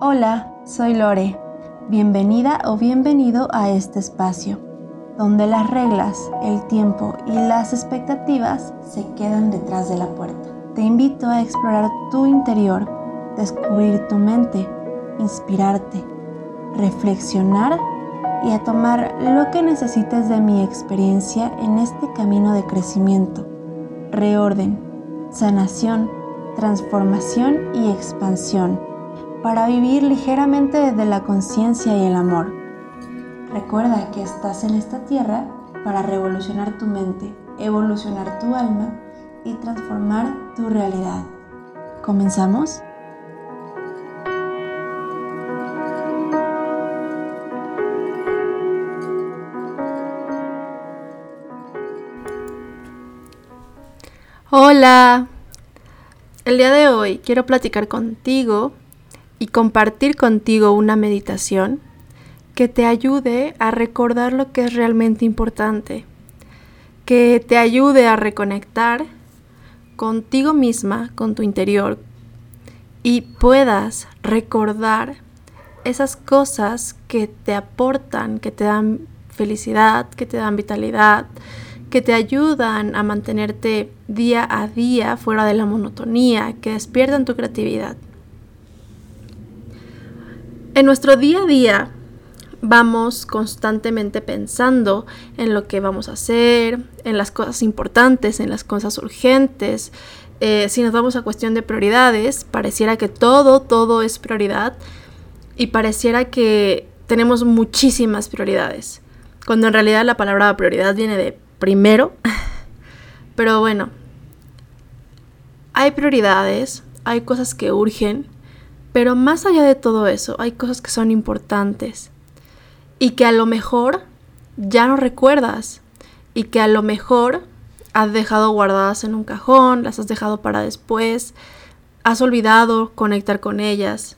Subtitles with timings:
[0.00, 1.38] Hola, soy Lore.
[1.88, 4.58] Bienvenida o bienvenido a este espacio,
[5.16, 10.48] donde las reglas, el tiempo y las expectativas se quedan detrás de la puerta.
[10.74, 12.90] Te invito a explorar tu interior,
[13.36, 14.68] descubrir tu mente,
[15.20, 16.04] inspirarte,
[16.76, 17.78] reflexionar
[18.42, 23.46] y a tomar lo que necesites de mi experiencia en este camino de crecimiento,
[24.10, 24.76] reorden,
[25.30, 26.10] sanación,
[26.56, 28.93] transformación y expansión
[29.44, 32.50] para vivir ligeramente desde la conciencia y el amor.
[33.52, 35.44] Recuerda que estás en esta tierra
[35.84, 38.98] para revolucionar tu mente, evolucionar tu alma
[39.44, 41.24] y transformar tu realidad.
[42.02, 42.80] ¿Comenzamos?
[54.48, 55.26] Hola,
[56.46, 58.72] el día de hoy quiero platicar contigo
[59.38, 61.80] y compartir contigo una meditación
[62.54, 66.04] que te ayude a recordar lo que es realmente importante,
[67.04, 69.06] que te ayude a reconectar
[69.96, 71.98] contigo misma, con tu interior
[73.02, 75.16] y puedas recordar
[75.84, 81.26] esas cosas que te aportan, que te dan felicidad, que te dan vitalidad,
[81.90, 87.36] que te ayudan a mantenerte día a día fuera de la monotonía, que despiertan tu
[87.36, 87.96] creatividad.
[90.74, 91.90] En nuestro día a día
[92.60, 98.64] vamos constantemente pensando en lo que vamos a hacer, en las cosas importantes, en las
[98.64, 99.92] cosas urgentes.
[100.40, 104.76] Eh, si nos vamos a cuestión de prioridades, pareciera que todo, todo es prioridad
[105.56, 109.00] y pareciera que tenemos muchísimas prioridades,
[109.46, 112.14] cuando en realidad la palabra prioridad viene de primero.
[113.36, 113.90] Pero bueno,
[115.72, 118.26] hay prioridades, hay cosas que urgen,
[118.94, 122.12] pero más allá de todo eso, hay cosas que son importantes
[123.00, 124.02] y que a lo mejor
[124.56, 125.80] ya no recuerdas
[126.32, 127.42] y que a lo mejor
[127.92, 131.34] has dejado guardadas en un cajón, las has dejado para después,
[132.04, 134.16] has olvidado conectar con ellas.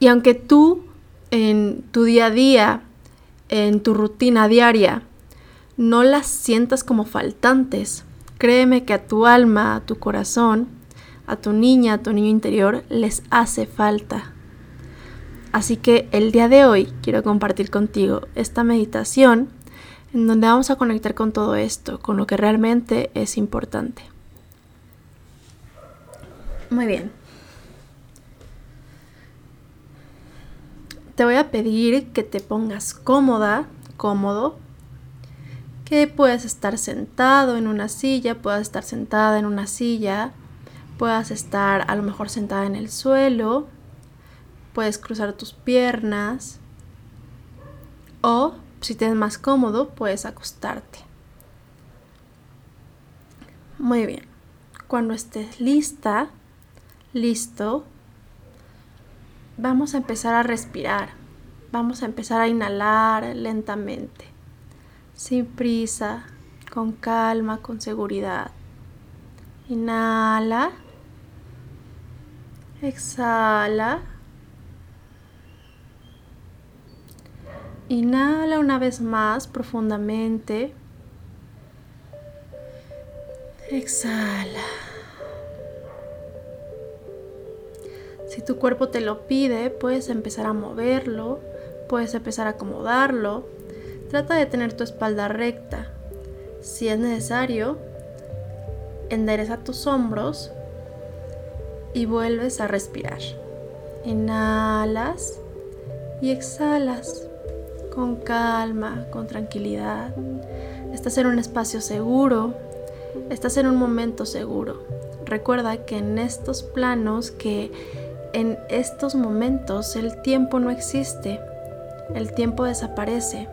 [0.00, 0.82] Y aunque tú
[1.30, 2.82] en tu día a día,
[3.48, 5.02] en tu rutina diaria,
[5.76, 8.02] no las sientas como faltantes,
[8.38, 10.66] créeme que a tu alma, a tu corazón,
[11.26, 14.32] a tu niña, a tu niño interior, les hace falta.
[15.52, 19.48] Así que el día de hoy quiero compartir contigo esta meditación
[20.12, 24.02] en donde vamos a conectar con todo esto, con lo que realmente es importante.
[26.70, 27.10] Muy bien.
[31.14, 33.66] Te voy a pedir que te pongas cómoda,
[33.96, 34.58] cómodo,
[35.86, 40.32] que puedas estar sentado en una silla, puedas estar sentada en una silla,
[40.98, 43.66] Puedas estar a lo mejor sentada en el suelo,
[44.72, 46.58] puedes cruzar tus piernas
[48.22, 51.00] o si te es más cómodo puedes acostarte.
[53.78, 54.24] Muy bien,
[54.86, 56.28] cuando estés lista,
[57.12, 57.84] listo,
[59.56, 61.10] vamos a empezar a respirar.
[61.72, 64.24] Vamos a empezar a inhalar lentamente,
[65.14, 66.24] sin prisa,
[66.72, 68.50] con calma, con seguridad.
[69.68, 70.70] Inhala.
[72.82, 74.02] Exhala.
[77.88, 80.74] Inhala una vez más profundamente.
[83.70, 84.60] Exhala.
[88.28, 91.40] Si tu cuerpo te lo pide, puedes empezar a moverlo,
[91.88, 93.46] puedes empezar a acomodarlo.
[94.10, 95.90] Trata de tener tu espalda recta.
[96.60, 97.78] Si es necesario,
[99.08, 100.52] endereza tus hombros
[101.96, 103.20] y vuelves a respirar.
[104.04, 105.40] Inhalas
[106.20, 107.26] y exhalas
[107.94, 110.14] con calma, con tranquilidad.
[110.92, 112.52] Estás en un espacio seguro,
[113.30, 114.82] estás en un momento seguro.
[115.24, 117.72] Recuerda que en estos planos, que
[118.34, 121.40] en estos momentos el tiempo no existe,
[122.14, 123.48] el tiempo desaparece.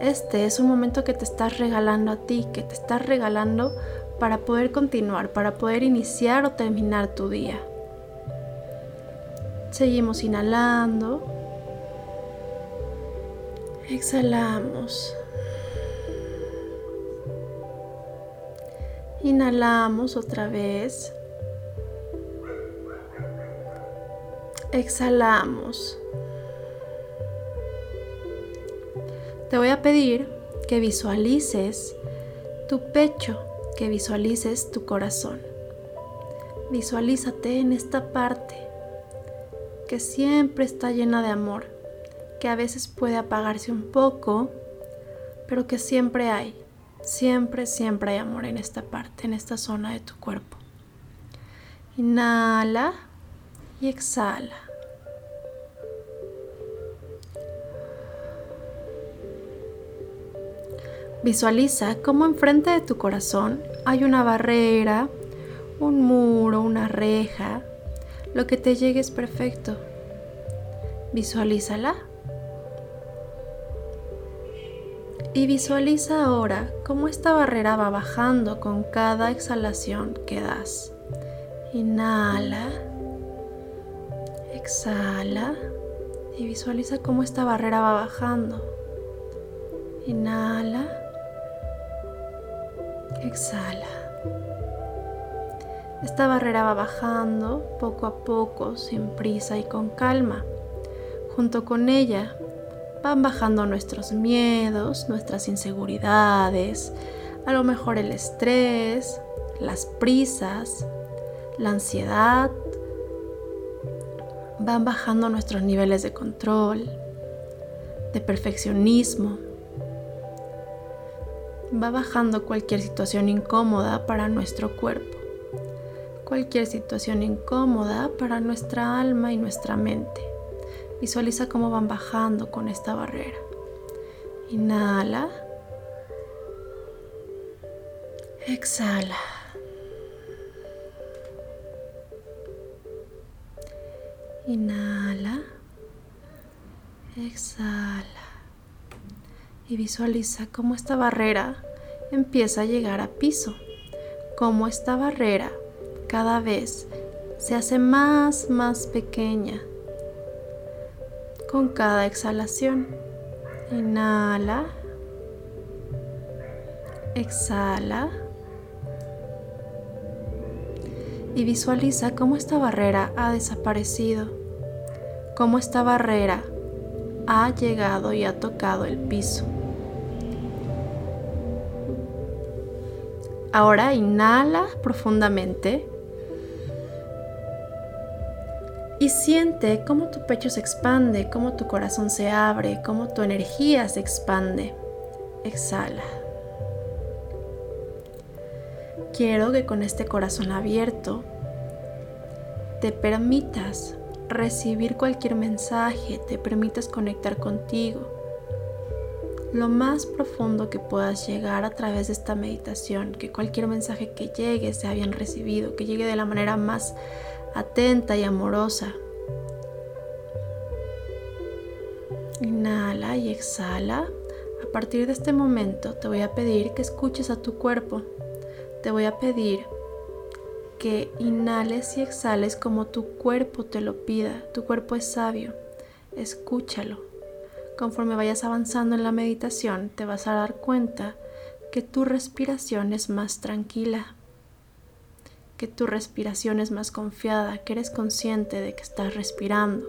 [0.00, 3.76] Este es un momento que te estás regalando a ti, que te estás regalando
[4.18, 7.60] para poder continuar, para poder iniciar o terminar tu día.
[9.70, 11.22] Seguimos inhalando.
[13.90, 15.14] Exhalamos.
[19.22, 21.12] Inhalamos otra vez.
[24.70, 25.98] Exhalamos.
[29.50, 30.28] Te voy a pedir
[30.68, 31.96] que visualices
[32.68, 35.40] tu pecho que visualices tu corazón.
[36.70, 38.56] Visualízate en esta parte,
[39.88, 41.66] que siempre está llena de amor,
[42.40, 44.50] que a veces puede apagarse un poco,
[45.48, 46.54] pero que siempre hay,
[47.02, 50.56] siempre, siempre hay amor en esta parte, en esta zona de tu cuerpo.
[51.96, 52.94] Inhala
[53.80, 54.63] y exhala.
[61.24, 65.08] Visualiza cómo enfrente de tu corazón hay una barrera,
[65.80, 67.62] un muro, una reja.
[68.34, 69.78] Lo que te llegue es perfecto.
[71.14, 71.94] Visualízala.
[75.32, 80.92] Y visualiza ahora cómo esta barrera va bajando con cada exhalación que das.
[81.72, 82.68] Inhala.
[84.52, 85.54] Exhala.
[86.36, 88.62] Y visualiza cómo esta barrera va bajando.
[90.06, 91.03] Inhala
[93.22, 93.86] exhala.
[96.02, 100.44] Esta barrera va bajando poco a poco, sin prisa y con calma.
[101.34, 102.36] Junto con ella
[103.02, 106.92] van bajando nuestros miedos, nuestras inseguridades,
[107.46, 109.20] a lo mejor el estrés,
[109.60, 110.86] las prisas,
[111.58, 112.50] la ansiedad.
[114.58, 116.90] Van bajando nuestros niveles de control,
[118.12, 119.38] de perfeccionismo,
[121.72, 125.18] va bajando cualquier situación incómoda para nuestro cuerpo,
[126.24, 130.20] cualquier situación incómoda para nuestra alma y nuestra mente.
[131.00, 133.38] Visualiza cómo van bajando con esta barrera.
[134.50, 135.28] Inhala.
[138.46, 139.16] Exhala.
[144.46, 145.42] Inhala.
[147.16, 148.23] Exhala
[149.68, 151.64] y visualiza cómo esta barrera
[152.10, 153.54] empieza a llegar a piso,
[154.36, 155.50] cómo esta barrera
[156.06, 156.86] cada vez
[157.38, 159.60] se hace más, más pequeña
[161.50, 162.88] con cada exhalación.
[163.70, 164.66] Inhala,
[167.14, 168.10] exhala
[171.34, 174.28] y visualiza cómo esta barrera ha desaparecido,
[175.36, 176.44] cómo esta barrera
[177.26, 179.53] ha llegado y ha tocado el piso.
[183.54, 185.86] Ahora inhala profundamente
[188.98, 193.88] y siente cómo tu pecho se expande, cómo tu corazón se abre, cómo tu energía
[193.88, 194.74] se expande.
[195.44, 196.02] Exhala.
[199.16, 201.22] Quiero que con este corazón abierto
[202.80, 203.94] te permitas
[204.28, 208.23] recibir cualquier mensaje, te permitas conectar contigo.
[209.54, 214.32] Lo más profundo que puedas llegar a través de esta meditación, que cualquier mensaje que
[214.36, 216.96] llegue sea bien recibido, que llegue de la manera más
[217.54, 218.96] atenta y amorosa.
[222.40, 224.08] Inhala y exhala.
[224.64, 228.02] A partir de este momento te voy a pedir que escuches a tu cuerpo.
[228.82, 229.60] Te voy a pedir
[230.80, 234.42] que inhales y exhales como tu cuerpo te lo pida.
[234.52, 235.54] Tu cuerpo es sabio.
[236.16, 237.13] Escúchalo.
[237.78, 241.16] Conforme vayas avanzando en la meditación, te vas a dar cuenta
[241.72, 244.14] que tu respiración es más tranquila,
[245.56, 249.88] que tu respiración es más confiada, que eres consciente de que estás respirando.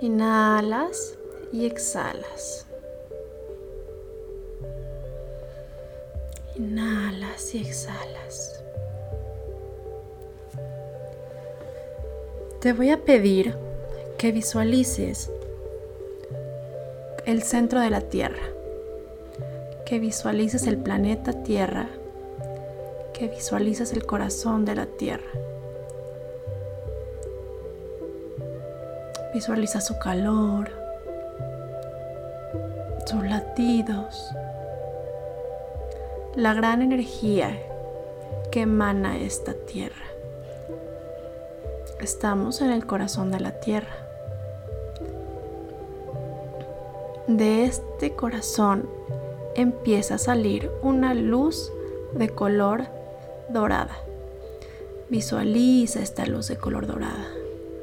[0.00, 1.18] Inhalas
[1.52, 2.66] y exhalas.
[6.56, 8.57] Inhalas y exhalas.
[12.60, 13.54] Te voy a pedir
[14.18, 15.30] que visualices
[17.24, 18.42] el centro de la Tierra,
[19.86, 21.88] que visualices el planeta Tierra,
[23.14, 25.30] que visualices el corazón de la Tierra.
[29.32, 30.68] Visualiza su calor,
[33.06, 34.32] sus latidos,
[36.34, 37.56] la gran energía
[38.50, 40.07] que emana esta tierra.
[42.00, 43.96] Estamos en el corazón de la tierra.
[47.26, 48.88] De este corazón
[49.56, 51.72] empieza a salir una luz
[52.14, 52.84] de color
[53.48, 53.96] dorada.
[55.08, 57.26] Visualiza esta luz de color dorada.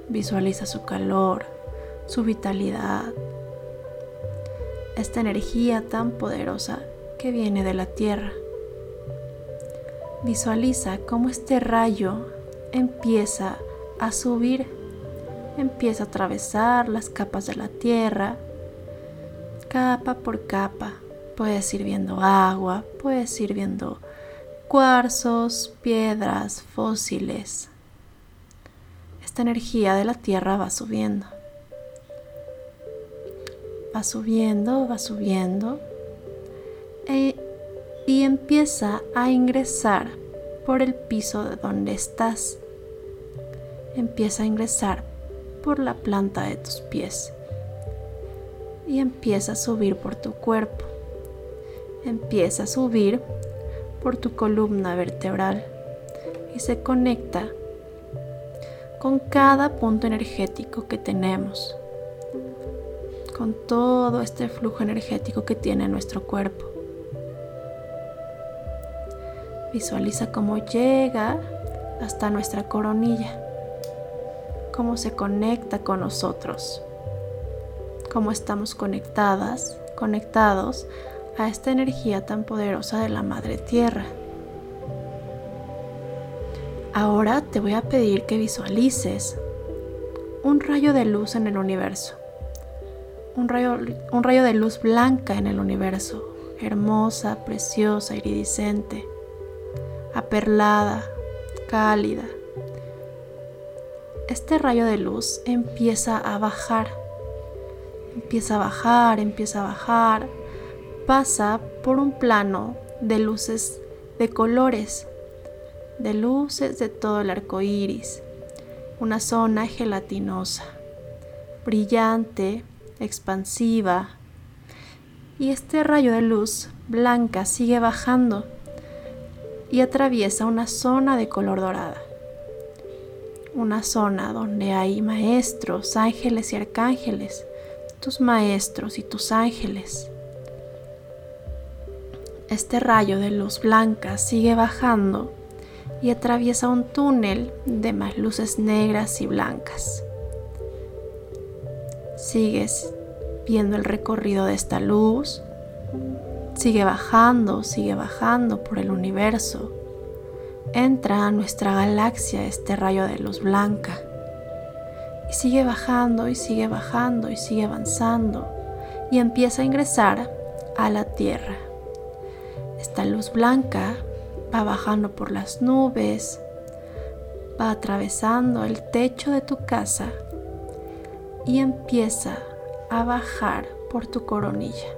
[0.08, 1.44] Visualiza su calor,
[2.06, 3.14] su vitalidad,
[4.96, 6.80] esta energía tan poderosa
[7.18, 8.32] que viene de la tierra.
[10.24, 12.28] Visualiza cómo este rayo
[12.72, 13.58] empieza
[14.00, 14.66] a subir,
[15.58, 18.38] empieza a atravesar las capas de la tierra,
[19.68, 20.94] capa por capa.
[21.36, 24.00] Puedes ir viendo agua, puedes ir viendo
[24.68, 27.70] cuarzos, piedras, fósiles.
[29.24, 31.26] Esta energía de la tierra va subiendo.
[33.94, 35.80] Va subiendo, va subiendo.
[37.08, 37.36] E,
[38.08, 40.10] y empieza a ingresar
[40.66, 42.58] por el piso de donde estás.
[43.96, 45.04] Empieza a ingresar
[45.64, 47.34] por la planta de tus pies.
[48.88, 50.86] Y empieza a subir por tu cuerpo.
[52.06, 53.20] Empieza a subir
[54.04, 55.66] por tu columna vertebral
[56.56, 57.50] y se conecta
[59.00, 61.76] con cada punto energético que tenemos,
[63.38, 66.66] con todo este flujo energético que tiene nuestro cuerpo.
[69.74, 71.40] Visualiza cómo llega
[72.02, 73.45] hasta nuestra coronilla,
[74.76, 76.82] cómo se conecta con nosotros,
[78.12, 80.86] cómo estamos conectadas, conectados
[81.38, 84.06] a esta energía tan poderosa de la Madre Tierra.
[86.94, 89.40] Ahora te voy a pedir que visualices
[90.44, 92.16] un rayo de luz en el universo.
[93.38, 93.78] Un rayo,
[94.12, 99.06] un rayo de luz blanca en el universo, hermosa, preciosa, iridiscente,
[100.14, 101.04] aperlada,
[101.70, 102.24] cálida.
[104.28, 106.88] Este rayo de luz empieza a bajar,
[108.16, 110.28] empieza a bajar, empieza a bajar.
[111.06, 113.82] Pasa por un plano de luces
[114.18, 115.08] de colores,
[116.00, 118.24] de luces de todo el arco iris,
[119.00, 120.64] una zona gelatinosa,
[121.64, 122.64] brillante,
[123.00, 124.10] expansiva,
[125.38, 128.46] y este rayo de luz blanca sigue bajando
[129.70, 132.05] y atraviesa una zona de color dorada.
[133.56, 137.48] Una zona donde hay maestros, ángeles y arcángeles,
[138.00, 140.12] tus maestros y tus ángeles
[142.50, 145.32] este rayo de luz blanca sigue bajando
[146.02, 150.04] y atraviesa un túnel de más luces negras y blancas.
[152.18, 152.94] Sigues
[153.48, 155.42] viendo el recorrido de esta luz.
[156.54, 159.72] Sigue bajando, sigue bajando por el universo.
[160.76, 163.98] Entra a nuestra galaxia este rayo de luz blanca.
[165.30, 168.46] Y sigue bajando y sigue bajando y sigue avanzando.
[169.10, 170.30] Y empieza a ingresar
[170.76, 171.56] a la Tierra.
[172.78, 173.96] Esta luz blanca
[174.54, 176.42] va bajando por las nubes,
[177.58, 180.12] va atravesando el techo de tu casa
[181.46, 182.40] y empieza
[182.90, 184.90] a bajar por tu coronilla.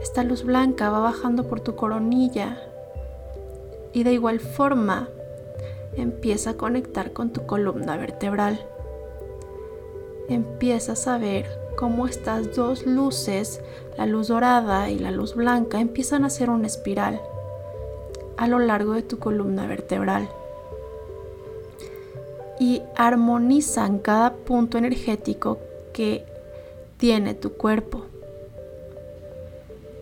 [0.00, 2.71] Esta luz blanca va bajando por tu coronilla
[3.92, 5.08] y de igual forma
[5.96, 8.66] empieza a conectar con tu columna vertebral.
[10.28, 11.46] Empiezas a ver
[11.76, 13.60] cómo estas dos luces,
[13.98, 17.20] la luz dorada y la luz blanca, empiezan a hacer una espiral
[18.36, 20.28] a lo largo de tu columna vertebral
[22.58, 25.58] y armonizan cada punto energético
[25.92, 26.24] que
[26.96, 28.04] tiene tu cuerpo.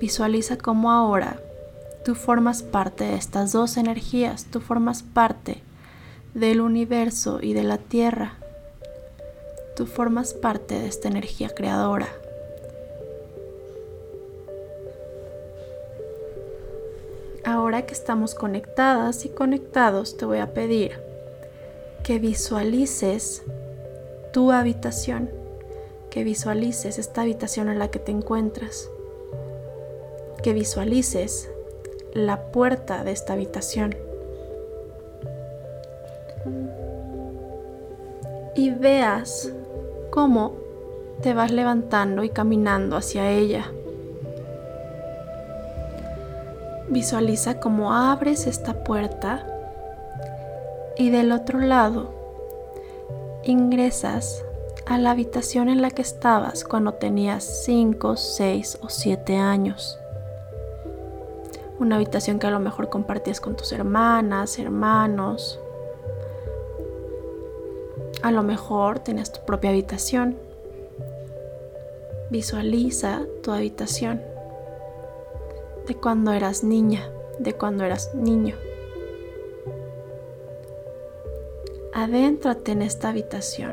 [0.00, 1.40] Visualiza cómo ahora
[2.04, 5.62] tú formas parte de estas dos energías, tú formas parte
[6.34, 8.40] del universo y de la tierra
[9.80, 12.08] tú formas parte de esta energía creadora.
[17.44, 21.00] Ahora que estamos conectadas y conectados, te voy a pedir
[22.04, 23.42] que visualices
[24.32, 25.30] tu habitación,
[26.10, 28.90] que visualices esta habitación en la que te encuentras,
[30.42, 31.49] que visualices
[32.14, 33.96] la puerta de esta habitación.
[38.54, 39.52] Y veas
[40.10, 40.54] cómo
[41.22, 43.70] te vas levantando y caminando hacia ella.
[46.88, 49.46] Visualiza cómo abres esta puerta
[50.96, 52.10] y del otro lado
[53.44, 54.44] ingresas
[54.86, 60.00] a la habitación en la que estabas cuando tenías 5, 6 o 7 años.
[61.80, 65.58] Una habitación que a lo mejor compartías con tus hermanas, hermanos,
[68.20, 70.36] a lo mejor tenías tu propia habitación.
[72.30, 74.20] Visualiza tu habitación
[75.86, 78.56] de cuando eras niña, de cuando eras niño.
[81.94, 83.72] Adéntrate en esta habitación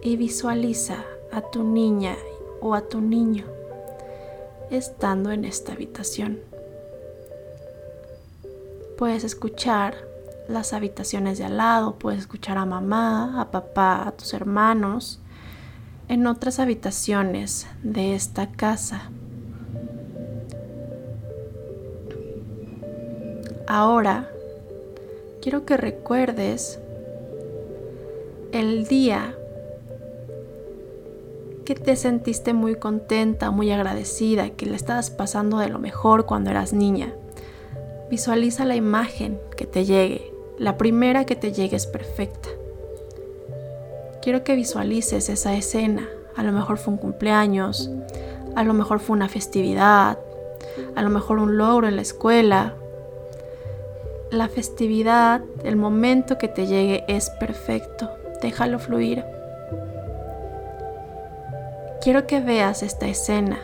[0.00, 2.16] y visualiza a tu niña
[2.62, 3.55] o a tu niño
[4.70, 6.40] estando en esta habitación.
[8.98, 9.94] Puedes escuchar
[10.48, 15.20] las habitaciones de al lado, puedes escuchar a mamá, a papá, a tus hermanos,
[16.08, 19.10] en otras habitaciones de esta casa.
[23.66, 24.30] Ahora
[25.42, 26.78] quiero que recuerdes
[28.52, 29.35] el día
[31.66, 36.50] que te sentiste muy contenta, muy agradecida, que le estabas pasando de lo mejor cuando
[36.50, 37.12] eras niña.
[38.08, 40.32] Visualiza la imagen que te llegue.
[40.58, 42.48] La primera que te llegue es perfecta.
[44.22, 46.08] Quiero que visualices esa escena.
[46.36, 47.90] A lo mejor fue un cumpleaños,
[48.54, 50.18] a lo mejor fue una festividad,
[50.94, 52.74] a lo mejor un logro en la escuela.
[54.30, 58.08] La festividad, el momento que te llegue es perfecto.
[58.40, 59.35] Déjalo fluir.
[62.06, 63.58] Quiero que veas esta escena.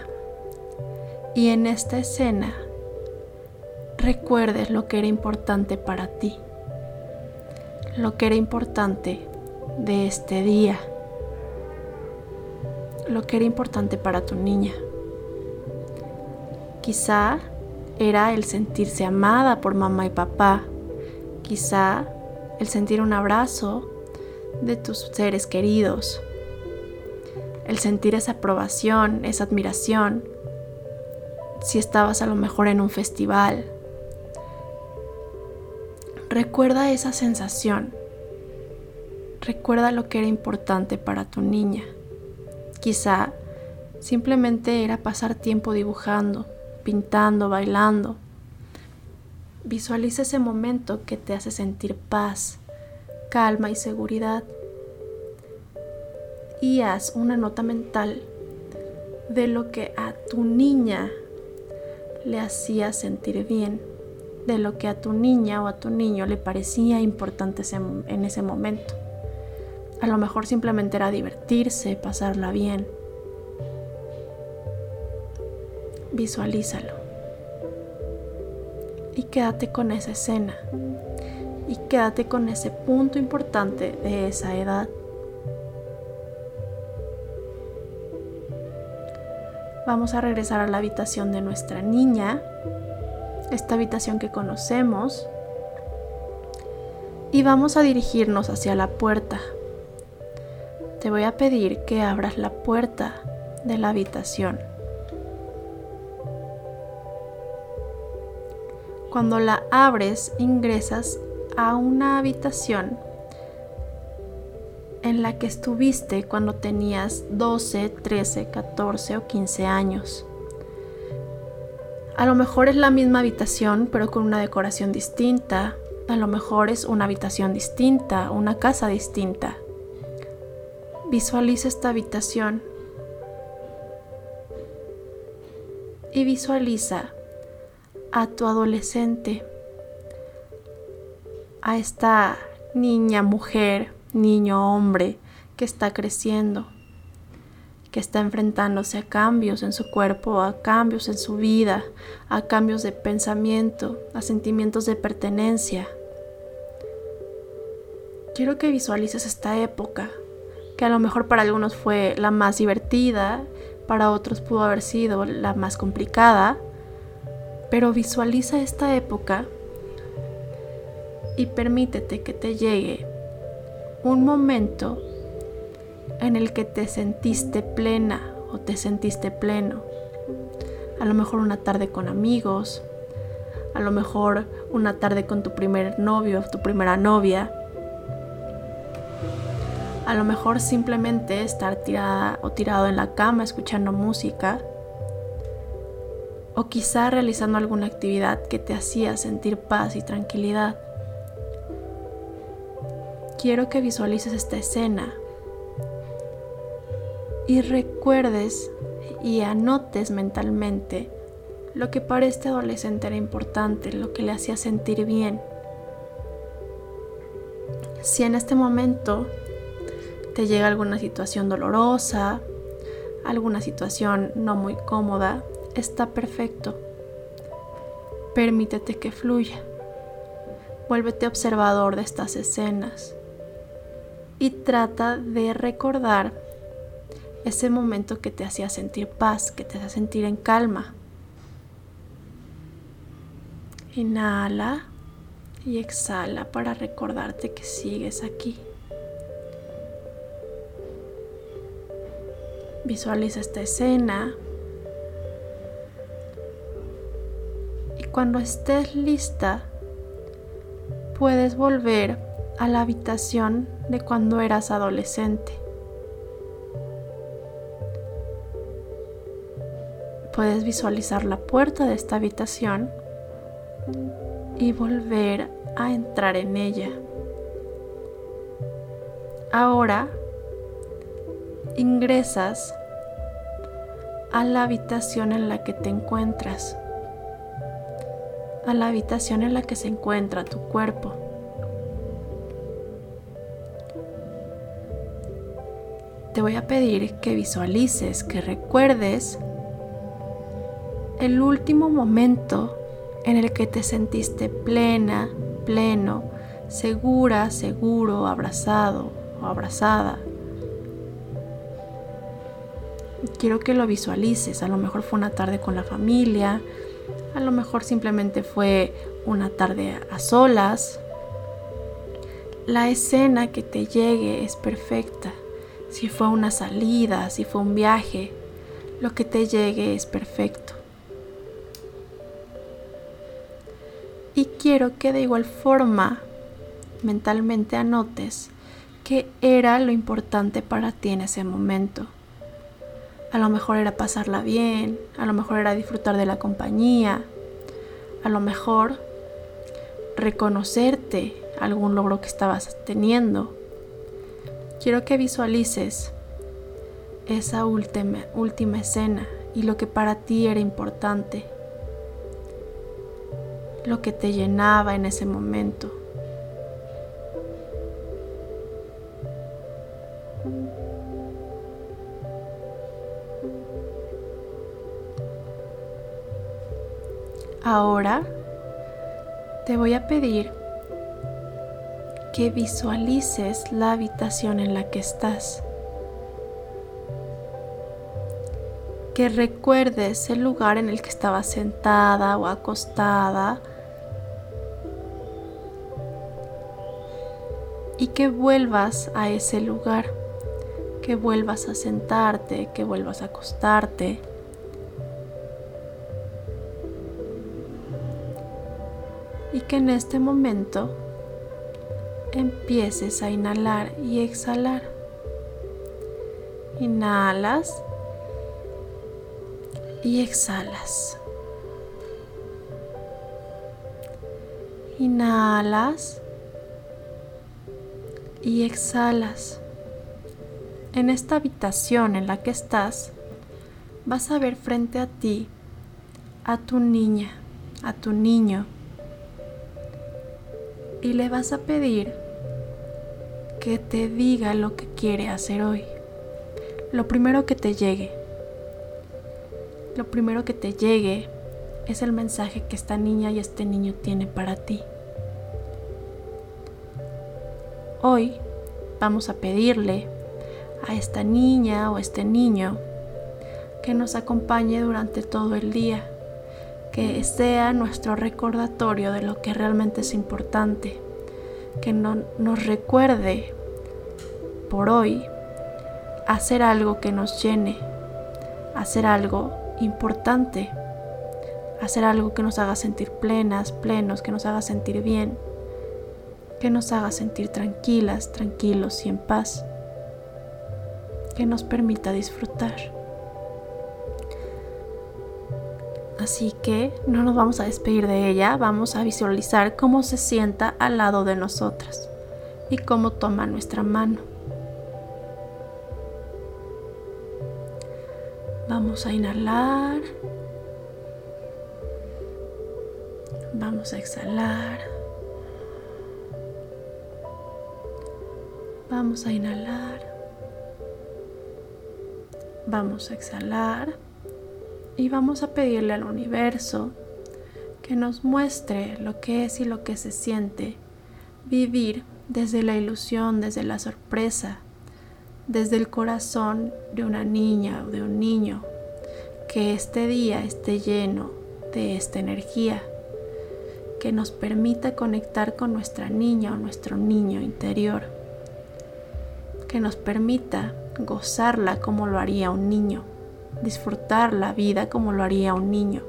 [1.32, 2.52] Y en esta escena
[3.98, 6.36] recuerdes lo que era importante para ti,
[7.96, 9.20] lo que era importante
[9.78, 10.76] de este día,
[13.08, 14.72] lo que era importante para tu niña.
[16.80, 17.38] Quizá
[18.00, 20.64] era el sentirse amada por mamá y papá,
[21.42, 22.08] quizá
[22.58, 23.88] el sentir un abrazo
[24.62, 26.20] de tus seres queridos,
[27.66, 30.24] el sentir esa aprobación, esa admiración,
[31.62, 33.64] si estabas a lo mejor en un festival.
[36.28, 37.94] Recuerda esa sensación.
[39.40, 41.84] Recuerda lo que era importante para tu niña.
[42.80, 43.32] Quizá
[44.00, 46.46] simplemente era pasar tiempo dibujando,
[46.84, 48.16] pintando, bailando.
[49.64, 52.58] Visualiza ese momento que te hace sentir paz,
[53.30, 54.42] calma y seguridad
[56.62, 58.22] y haz una nota mental
[59.28, 61.10] de lo que a tu niña
[62.24, 63.80] le hacía sentir bien,
[64.46, 67.62] de lo que a tu niña o a tu niño le parecía importante
[68.06, 68.94] en ese momento.
[70.00, 72.86] A lo mejor simplemente era divertirse, pasarla bien.
[76.12, 76.92] Visualízalo.
[79.16, 80.56] Y quédate con esa escena.
[81.66, 84.88] Y quédate con ese punto importante de esa edad.
[89.84, 92.40] Vamos a regresar a la habitación de nuestra niña,
[93.50, 95.28] esta habitación que conocemos,
[97.32, 99.40] y vamos a dirigirnos hacia la puerta.
[101.00, 103.14] Te voy a pedir que abras la puerta
[103.64, 104.60] de la habitación.
[109.10, 111.18] Cuando la abres, ingresas
[111.56, 112.98] a una habitación
[115.02, 120.26] en la que estuviste cuando tenías 12, 13, 14 o 15 años.
[122.16, 125.76] A lo mejor es la misma habitación, pero con una decoración distinta.
[126.08, 129.56] A lo mejor es una habitación distinta, una casa distinta.
[131.10, 132.62] Visualiza esta habitación
[136.12, 137.12] y visualiza
[138.12, 139.42] a tu adolescente,
[141.62, 142.36] a esta
[142.74, 145.18] niña, mujer, niño hombre
[145.56, 146.66] que está creciendo,
[147.90, 151.84] que está enfrentándose a cambios en su cuerpo, a cambios en su vida,
[152.28, 155.88] a cambios de pensamiento, a sentimientos de pertenencia.
[158.34, 160.10] Quiero que visualices esta época,
[160.76, 163.44] que a lo mejor para algunos fue la más divertida,
[163.86, 166.56] para otros pudo haber sido la más complicada,
[167.70, 169.44] pero visualiza esta época
[171.36, 173.11] y permítete que te llegue
[174.04, 174.98] un momento
[176.20, 179.82] en el que te sentiste plena o te sentiste pleno.
[181.00, 182.82] A lo mejor una tarde con amigos,
[183.74, 187.52] a lo mejor una tarde con tu primer novio o tu primera novia.
[190.06, 194.58] A lo mejor simplemente estar tirada o tirado en la cama escuchando música.
[196.54, 200.76] O quizá realizando alguna actividad que te hacía sentir paz y tranquilidad
[203.42, 205.12] quiero que visualices esta escena
[207.48, 208.70] y recuerdes
[209.20, 211.10] y anotes mentalmente
[211.74, 215.40] lo que para este adolescente era importante, lo que le hacía sentir bien.
[218.00, 219.26] Si en este momento
[220.36, 222.40] te llega alguna situación dolorosa,
[223.24, 225.42] alguna situación no muy cómoda,
[225.74, 226.78] está perfecto.
[228.36, 229.60] Permítete que fluya.
[230.88, 233.16] Vuélvete observador de estas escenas
[234.42, 236.32] y trata de recordar
[237.44, 240.94] ese momento que te hacía sentir paz, que te hacía sentir en calma.
[243.94, 244.86] Inhala
[245.64, 248.58] y exhala para recordarte que sigues aquí.
[252.84, 254.34] Visualiza esta escena
[257.96, 259.62] y cuando estés lista,
[261.16, 262.18] puedes volver
[262.58, 263.68] a la habitación
[264.00, 265.52] cuando eras adolescente.
[270.32, 272.90] Puedes visualizar la puerta de esta habitación
[274.58, 276.90] y volver a entrar en ella.
[279.52, 280.08] Ahora
[281.76, 282.74] ingresas
[284.32, 286.76] a la habitación en la que te encuentras,
[288.66, 291.21] a la habitación en la que se encuentra tu cuerpo.
[296.34, 299.38] Te voy a pedir que visualices, que recuerdes
[301.20, 302.74] el último momento
[303.26, 305.28] en el que te sentiste plena,
[305.66, 306.24] pleno,
[306.68, 310.20] segura, seguro, abrazado o abrazada.
[313.38, 316.62] Quiero que lo visualices, a lo mejor fue una tarde con la familia,
[317.34, 318.94] a lo mejor simplemente fue
[319.26, 320.98] una tarde a solas.
[322.64, 325.34] La escena que te llegue es perfecta.
[325.92, 328.32] Si fue una salida, si fue un viaje,
[329.02, 330.72] lo que te llegue es perfecto.
[334.34, 336.20] Y quiero que de igual forma
[337.02, 338.48] mentalmente anotes
[339.04, 342.06] qué era lo importante para ti en ese momento.
[343.30, 347.22] A lo mejor era pasarla bien, a lo mejor era disfrutar de la compañía,
[348.24, 348.98] a lo mejor
[350.16, 353.61] reconocerte algún logro que estabas teniendo.
[354.82, 356.10] Quiero que visualices
[357.28, 361.44] esa última, última escena y lo que para ti era importante
[363.84, 365.88] lo que te llenaba en ese momento.
[377.62, 378.22] Ahora
[379.64, 380.61] te voy a pedir
[382.32, 385.62] que visualices la habitación en la que estás.
[389.14, 393.60] Que recuerdes el lugar en el que estabas sentada o acostada
[397.98, 400.06] y que vuelvas a ese lugar,
[401.02, 404.18] que vuelvas a sentarte, que vuelvas a acostarte.
[409.52, 411.11] Y que en este momento
[412.32, 414.82] empieces a inhalar y exhalar.
[416.80, 417.82] Inhalas
[420.02, 421.18] y exhalas.
[424.98, 426.20] Inhalas
[428.42, 429.60] y exhalas.
[430.92, 433.12] En esta habitación en la que estás,
[434.04, 435.48] vas a ver frente a ti
[436.44, 437.30] a tu niña,
[437.82, 438.66] a tu niño,
[441.02, 442.12] y le vas a pedir
[443.60, 445.84] que te diga lo que quiere hacer hoy.
[446.92, 448.10] Lo primero que te llegue.
[449.96, 451.28] Lo primero que te llegue
[451.86, 454.80] es el mensaje que esta niña y este niño tiene para ti.
[458.00, 458.34] Hoy
[459.00, 460.08] vamos a pedirle
[460.86, 462.78] a esta niña o este niño
[463.82, 466.08] que nos acompañe durante todo el día,
[466.92, 471.00] que sea nuestro recordatorio de lo que realmente es importante,
[471.80, 473.54] que nos recuerde
[474.70, 475.24] por hoy
[476.26, 477.78] hacer algo que nos llene,
[478.74, 480.70] hacer algo importante,
[481.80, 485.36] hacer algo que nos haga sentir plenas, plenos, que nos haga sentir bien
[486.62, 489.64] que nos haga sentir tranquilas, tranquilos y en paz,
[491.34, 493.01] que nos permita disfrutar.
[496.22, 500.72] Así que no nos vamos a despedir de ella, vamos a visualizar cómo se sienta
[500.78, 502.08] al lado de nosotras
[502.70, 504.20] y cómo toma nuestra mano.
[508.68, 510.00] Vamos a inhalar.
[513.54, 514.78] Vamos a exhalar.
[518.88, 520.00] Vamos a inhalar.
[522.68, 524.01] Vamos a exhalar.
[524.96, 526.90] Y vamos a pedirle al universo
[527.82, 530.76] que nos muestre lo que es y lo que se siente
[531.46, 534.58] vivir desde la ilusión, desde la sorpresa,
[535.48, 538.62] desde el corazón de una niña o de un niño,
[539.52, 541.30] que este día esté lleno
[541.74, 542.82] de esta energía,
[544.00, 548.22] que nos permita conectar con nuestra niña o nuestro niño interior
[549.72, 553.04] que nos permita gozarla como lo haría un niño,
[553.62, 556.02] disfrutar la vida como lo haría un niño.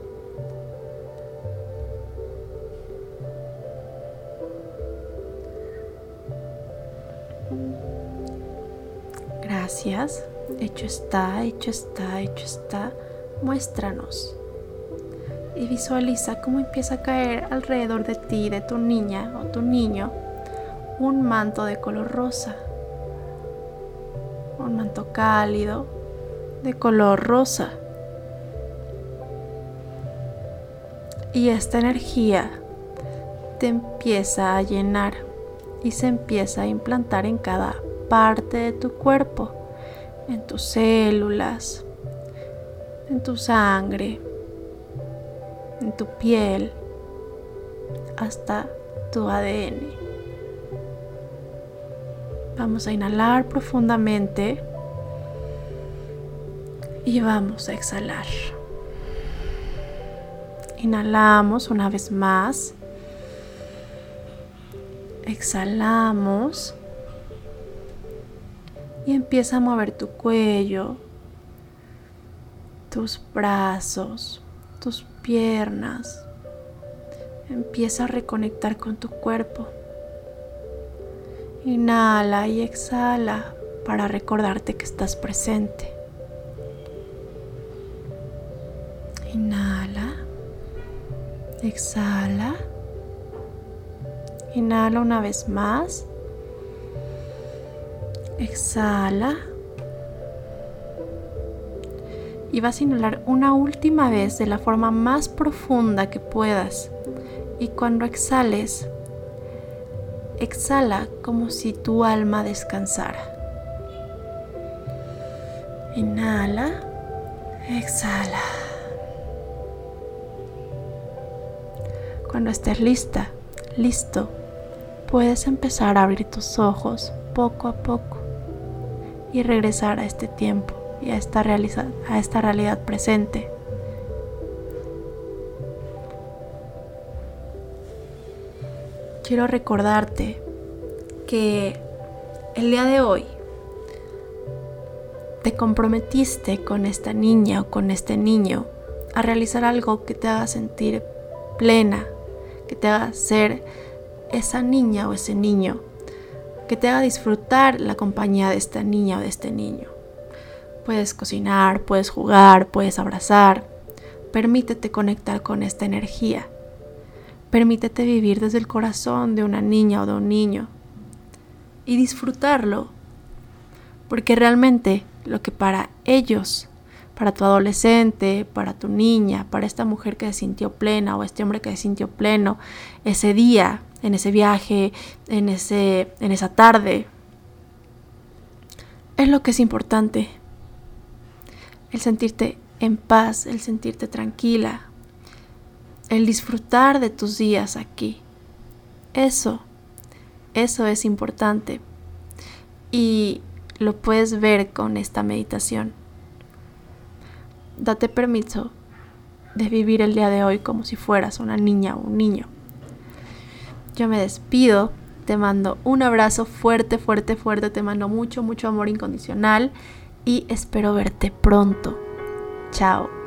[9.42, 10.24] Gracias.
[10.60, 12.92] Hecho está, hecho está, hecho está.
[13.42, 14.36] Muéstranos.
[15.56, 20.12] Y visualiza cómo empieza a caer alrededor de ti, de tu niña o tu niño,
[21.00, 22.56] un manto de color rosa.
[24.58, 25.86] Un manto cálido,
[26.64, 27.70] de color rosa.
[31.34, 32.52] Y esta energía
[33.60, 35.14] te empieza a llenar
[35.84, 37.76] y se empieza a implantar en cada
[38.10, 39.52] parte de tu cuerpo,
[40.30, 41.86] en tus células,
[43.10, 44.22] en tu sangre,
[45.82, 46.72] en tu piel,
[48.16, 48.70] hasta
[49.12, 50.04] tu ADN.
[52.58, 54.64] Vamos a inhalar profundamente
[57.06, 58.26] y vamos a exhalar.
[60.78, 62.74] Inhalamos una vez más.
[65.24, 66.76] Exhalamos.
[69.06, 70.96] Y empieza a mover tu cuello,
[72.90, 74.42] tus brazos,
[74.80, 76.26] tus piernas.
[77.50, 79.68] Empieza a reconectar con tu cuerpo.
[81.66, 83.54] Inhala y exhala
[83.86, 86.03] para recordarte que estás presente.
[91.64, 92.56] Exhala.
[94.54, 96.06] Inhala una vez más.
[98.38, 99.38] Exhala.
[102.52, 106.92] Y vas a inhalar una última vez de la forma más profunda que puedas.
[107.60, 108.90] Y cuando exhales,
[110.40, 113.30] exhala como si tu alma descansara.
[115.96, 116.84] Inhala.
[117.70, 118.63] Exhala.
[122.34, 123.28] Cuando estés lista,
[123.78, 124.28] listo,
[125.12, 128.18] puedes empezar a abrir tus ojos poco a poco
[129.32, 133.52] y regresar a este tiempo y a esta, a esta realidad presente.
[139.24, 140.42] Quiero recordarte
[141.28, 141.80] que
[142.56, 143.26] el día de hoy
[145.44, 148.66] te comprometiste con esta niña o con este niño
[149.14, 151.04] a realizar algo que te haga sentir
[151.60, 152.08] plena,
[152.74, 153.64] que te haga ser
[154.32, 155.80] esa niña o ese niño,
[156.68, 159.90] que te haga disfrutar la compañía de esta niña o de este niño.
[160.84, 163.64] Puedes cocinar, puedes jugar, puedes abrazar.
[164.32, 166.48] Permítete conectar con esta energía.
[167.52, 170.68] Permítete vivir desde el corazón de una niña o de un niño
[171.86, 172.88] y disfrutarlo.
[174.10, 176.70] Porque realmente lo que para ellos
[177.16, 181.44] para tu adolescente, para tu niña, para esta mujer que se sintió plena o este
[181.44, 182.58] hombre que se sintió pleno
[183.06, 184.92] ese día, en ese viaje,
[185.28, 187.08] en, ese, en esa tarde.
[189.16, 190.30] Es lo que es importante.
[191.92, 194.88] El sentirte en paz, el sentirte tranquila,
[196.10, 198.20] el disfrutar de tus días aquí.
[199.14, 199.62] Eso,
[200.56, 201.80] eso es importante.
[202.92, 203.42] Y
[203.78, 205.94] lo puedes ver con esta meditación
[207.84, 208.72] date permiso
[209.56, 212.48] de vivir el día de hoy como si fueras una niña o un niño.
[213.96, 214.92] Yo me despido,
[215.26, 219.72] te mando un abrazo fuerte, fuerte, fuerte, te mando mucho, mucho amor incondicional
[220.26, 222.00] y espero verte pronto.
[222.72, 223.23] Chao.